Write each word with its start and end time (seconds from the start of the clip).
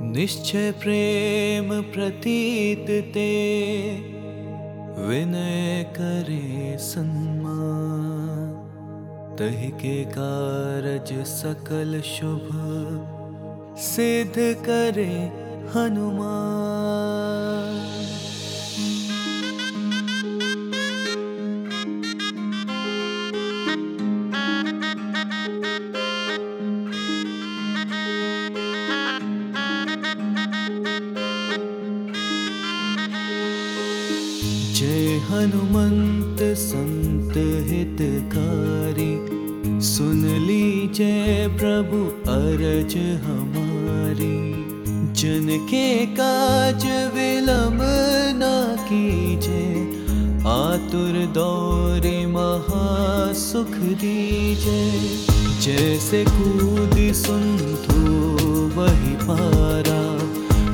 निश्चय 0.00 0.70
प्रेम 0.80 1.70
प्रतीत 1.92 2.86
ते 3.14 3.30
विनय 5.08 5.82
करे 5.96 6.76
सम्मान 6.80 8.52
तहि 9.38 9.70
के 9.80 9.96
कारज 10.12 11.12
सकल 11.28 12.00
शुभ 12.10 12.48
सिद्ध 13.88 14.36
करे 14.66 15.10
हनुमान 15.74 16.16
हनुमंत 35.20 36.42
संत 36.58 37.36
हितकारी, 37.68 39.12
सुन 39.86 40.24
लीजे 40.46 41.14
प्रभु 41.58 42.00
अरज 42.30 42.96
हमारी। 43.24 44.38
जन 45.12 45.46
के 45.70 45.88
काज 46.16 46.84
विलंब 47.14 47.80
ना 48.38 48.54
कीजे, 48.82 49.64
आतुर 50.48 51.16
दौरे 51.34 52.26
महासुख 52.26 53.74
दीजे। 54.02 54.82
जैसे 55.62 56.24
कूद 56.24 56.96
सुनथु 57.14 58.00
वही 58.76 59.14
पारा, 59.22 60.02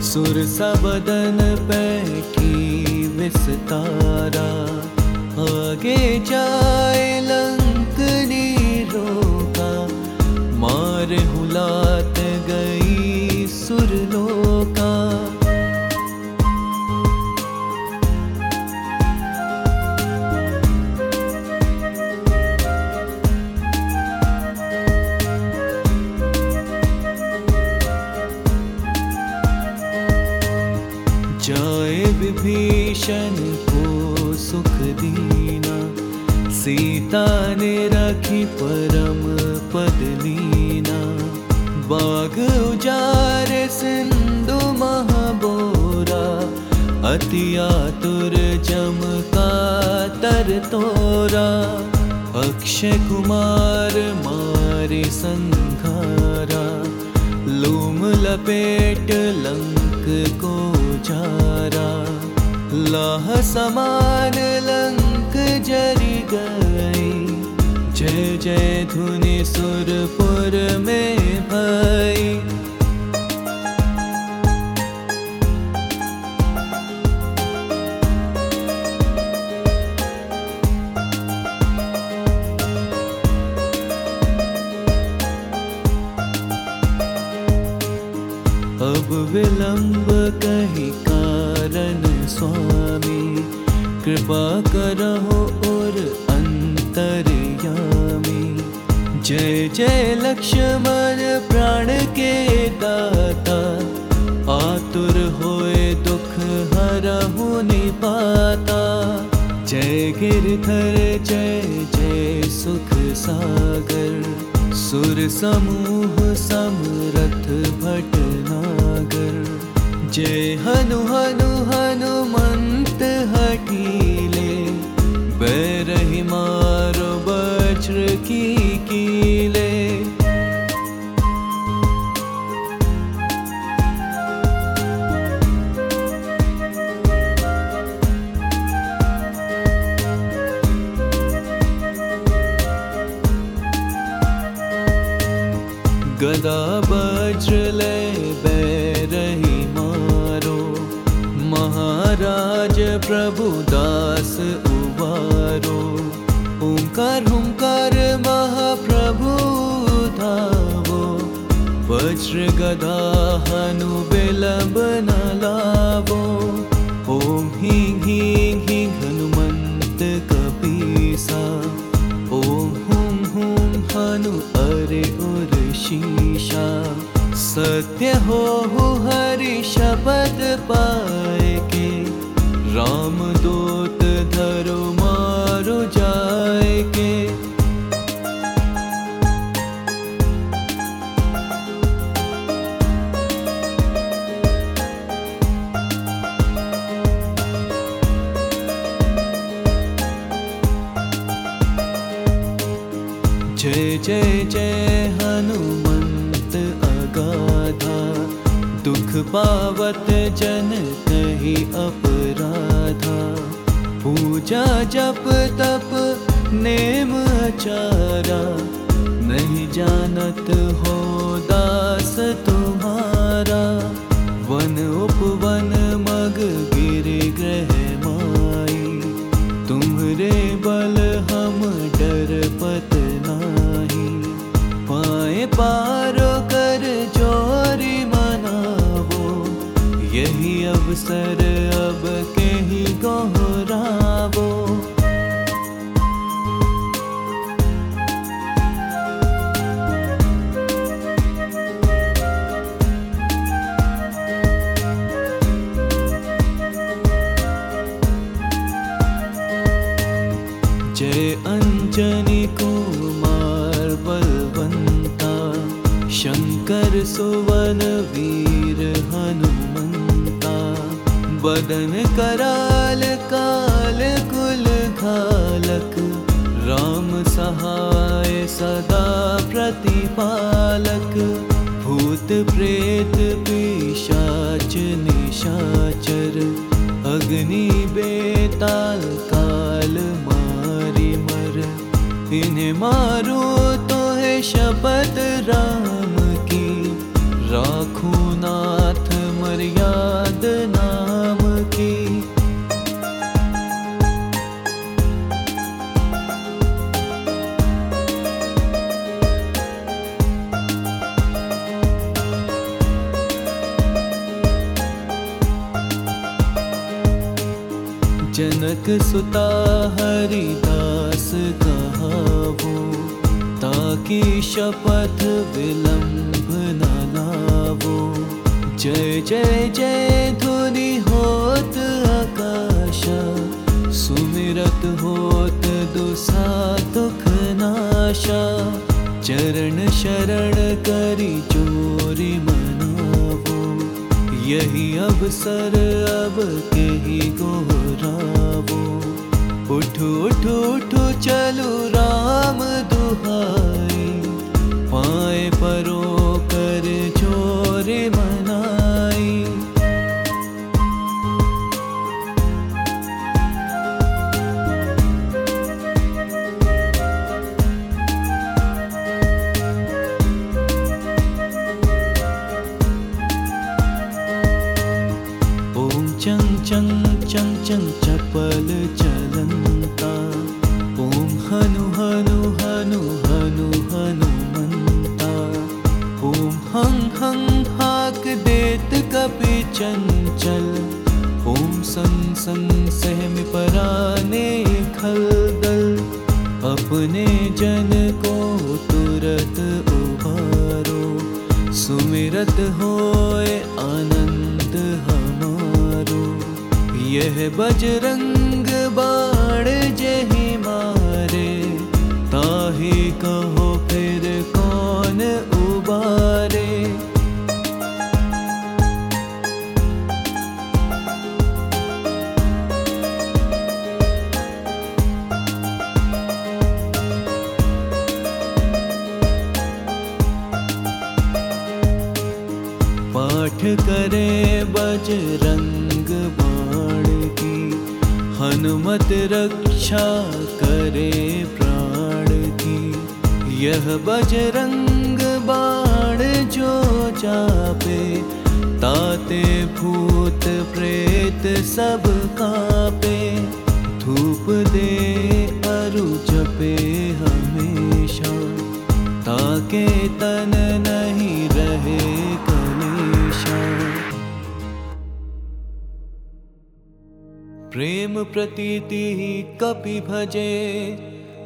सुर 0.00 0.44
सबदन 0.46 1.38
में 3.24 3.30
आगे 5.44 6.18
जा। 6.18 6.53
परम 38.44 39.20
पद 39.72 40.22
लीना 40.22 40.98
बाग 41.88 42.38
उजार 42.72 43.68
सिंधु 43.68 44.72
महाबोरा। 44.72 46.24
अति 47.10 47.56
आतुर 47.56 48.32
जम 48.64 49.00
का 49.34 49.50
तर 50.08 50.62
तोरा। 50.72 51.48
अक्षय 52.40 52.92
कुमार 52.92 53.92
मारे 54.26 55.04
संघारा। 55.04 56.82
लूम 57.52 58.06
लपेट 58.06 59.10
लंक 59.14 60.28
को 60.44 60.72
जारा। 61.10 62.04
लाह 62.72 63.40
समान 63.40 64.32
लंक 64.38 65.04
जरी 65.64 66.26
गई 66.34 67.03
जय 67.98 68.36
जय 68.42 68.86
धुनि 68.92 69.44
सुरपुर 69.44 70.54
में 70.78 71.18
भई। 71.50 72.24
अब 88.88 89.12
विलंब 89.32 90.06
कही 90.44 90.90
कारण 91.08 92.26
स्वामी, 92.26 93.22
कृपा 94.04 94.44
करहो 94.72 95.42
और 95.70 95.98
अंतर्यामी 96.30 97.33
जय 99.26 99.68
जय 99.74 100.14
लक्ष्मण 100.22 101.20
प्राण 101.48 101.86
के 102.16 102.32
दाता 102.80 103.54
आतुर 104.54 105.18
होए 105.36 105.84
दुख 106.08 106.26
हरहु 106.72 107.46
निपाता। 107.70 108.82
जय 109.64 110.12
गिरधर 110.18 110.98
जय 111.24 111.62
जय 111.96 112.42
सुख 112.58 112.92
सागर 113.22 114.12
सुर 114.82 115.28
समूह 115.40 116.34
समरथ 116.44 117.48
भटनागर। 117.84 119.34
जय 120.10 120.54
हनु 120.66 121.00
हनु 121.12 121.50
हनुमंत 121.72 122.43
गदा 146.24 146.80
बैरही 148.44 149.58
मारो। 149.74 150.58
महाराज 151.50 152.80
प्रभु 153.06 153.50
दास 153.72 154.38
उबारो 154.40 154.73
ओंकार 156.94 157.24
हुंकार 157.28 157.94
महाप्रभु 158.24 159.30
धावो 160.18 160.98
वज्र 161.88 162.44
गदा 162.58 162.98
हनु 163.48 163.88
विलंब 164.10 164.78
न 165.06 165.16
लावो 165.40 166.20
ओम 167.14 167.48
हीं 167.62 167.82
हीं 168.04 168.52
हीं 168.68 168.86
हनु 169.00 169.26
उर 175.30 175.52
शीशा। 175.82 176.68
सत्य 177.42 178.12
हो 178.28 178.42
हु 178.74 178.86
हरि 179.08 179.56
शपथ 179.66 180.38
पाए 180.70 181.54
के। 181.74 181.88
राम 182.76 183.18
दूत 183.42 184.00
धरो 184.36 184.83
जय 203.98 204.44
जय 204.50 205.08
हनुमंत 205.18 206.56
अगाधा, 206.84 207.98
दुख 208.82 209.10
पावत 209.26 210.06
जन 210.36 210.70
कही 211.08 211.54
अपराधा। 211.82 213.18
पूजा 214.02 214.64
जप 214.84 215.24
तप 215.60 215.90
नेम 216.52 217.14
आचारा 217.14 218.42
नहीं 219.28 219.68
जानत 219.72 220.50
हो 220.80 220.96
दास 221.50 222.14
तुम्हारा। 222.46 223.62
वन 224.48 224.76
उपवन 225.02 225.70
मग 226.00 226.38
गिर 226.74 227.06
ग्रह 227.38 227.72
माई, 228.04 229.00
तुम्हरे 229.68 230.32
बल 230.66 230.96
शङ्कर 266.16 266.92
सुवन 267.12 267.80
वीर 268.14 268.80
हनुमन्ता 269.12 270.52
बदन 271.44 271.92
कराल 272.18 273.02
काल 273.32 273.98
कुल 274.32 274.68
घालक 275.02 275.96
राम 276.68 277.08
सहाय 277.30 278.36
सदा 278.52 279.02
प्रतिपालक 279.54 281.16
भूत 281.86 282.32
प्रेत 282.52 283.16
पिशाच 283.48 284.76
निशाचर 285.02 286.38
अग्नि 287.14 287.66
बेताल 287.98 289.02
काल 289.32 289.98
मारी 290.28 291.10
मर 291.26 291.60
इन्हें 292.40 292.72
मारो 292.84 293.42
तो 293.90 294.00
है 294.22 294.40
शपथ 294.52 295.18
राम 295.48 295.93
जनक 318.36 318.86
सुता 319.02 319.48
हरिदास 319.96 321.26
कहावो 321.60 322.72
ताकि 323.64 324.20
शपथ 324.42 325.22
विलंब 325.56 326.48
न 326.80 326.88
लावो। 327.14 327.98
जय 328.76 329.20
जय 329.28 329.70
जय 329.76 330.34
धुनि 330.42 330.90
होत 331.08 331.78
आकाश 332.14 333.02
सुमिरत 334.00 334.86
होत 335.02 335.70
दुसा 335.94 336.48
दुख 336.96 337.22
नाशा। 337.62 338.42
चरण 339.22 339.86
शरण 340.00 340.54
मनावो 340.88 341.53
यही 344.46 344.86
अवसर 345.04 345.74
अब 346.14 346.36
के 346.74 346.86
ही 347.04 347.18
गोरावो 347.40 348.80
उठो 349.76 350.08
उठो 350.26 350.56
उठो 350.74 351.04
चलो 351.26 351.70
राम 351.94 352.63
चंग 376.24 376.64
चंग 376.64 377.22
चन 377.22 377.64
चंग 377.64 377.88
चपल 378.04 378.68
चलंता। 378.96 380.12
ओम 381.02 381.28
हनु 381.28 381.84
हनु 381.96 382.38
हनु 382.50 383.00
हनु 383.00 383.66
हनुमंता 383.92 385.28
ओम 386.28 386.48
हंग 386.48 387.02
हंग, 387.02 387.66
हाक 387.66 388.22
देत 388.26 389.14
कपि, 389.14 389.62
चंचल। 389.74 390.66
ओम 391.46 391.82
सं 391.82 392.34
सं 392.34 392.90
सहम 392.90 393.34
पराने, 393.36 394.64
खल, 394.64 395.28
दल। 395.64 395.98
अपने 396.70 397.26
जन 397.58 397.90
को 398.24 398.58
तुरत 398.76 399.60
उभारो। 399.92 401.04
सुमिरत 401.72 402.76
हो 402.80 402.93
यह 407.14 407.36
बजरंग 407.56 408.68
बाण 408.96 409.64
जही 410.00 410.46
मारे 410.66 411.48
ताही 412.34 412.94
कहो 413.24 413.66
फिर 413.90 414.24
कौन 414.56 415.20
उबारे। 415.64 416.62
पाठ 433.14 433.60
करे 433.88 434.28
बजरंग 434.76 435.63
हनुमत 438.94 439.12
रक्षा 439.32 440.06
करे 440.58 441.10
प्राण 441.56 442.26
की। 442.60 443.64
यह 443.64 443.86
बजरंग 444.06 445.18
बाण 445.46 446.18
जो 446.48 446.74
जापे 447.18 447.98
ताते 448.78 449.42
भूत 449.78 450.46
प्रेत 450.74 451.46
सब 451.66 452.02
कापे। 452.40 453.18
धूप 454.04 454.46
दे 454.72 454.90
अरु 455.68 456.06
जपे 456.30 456.74
हमेशा 457.20 458.34
ताके 459.26 459.86
तन 460.20 460.52
नहीं 460.80 460.93
प्रतीति 468.22 469.04
कपि 469.62 470.00
भजे 470.00 470.52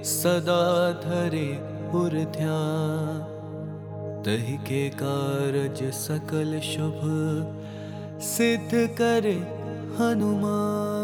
सदा 0.04 0.92
धरे 0.92 1.48
पुर 1.90 2.10
ध्यान। 2.10 3.18
तहि 4.26 4.56
के 4.56 4.88
कारज 5.02 5.82
सकल 5.94 6.60
शुभ 6.60 7.00
सिद्ध 8.20 8.70
करे 8.72 9.36
हनुमान 9.98 10.97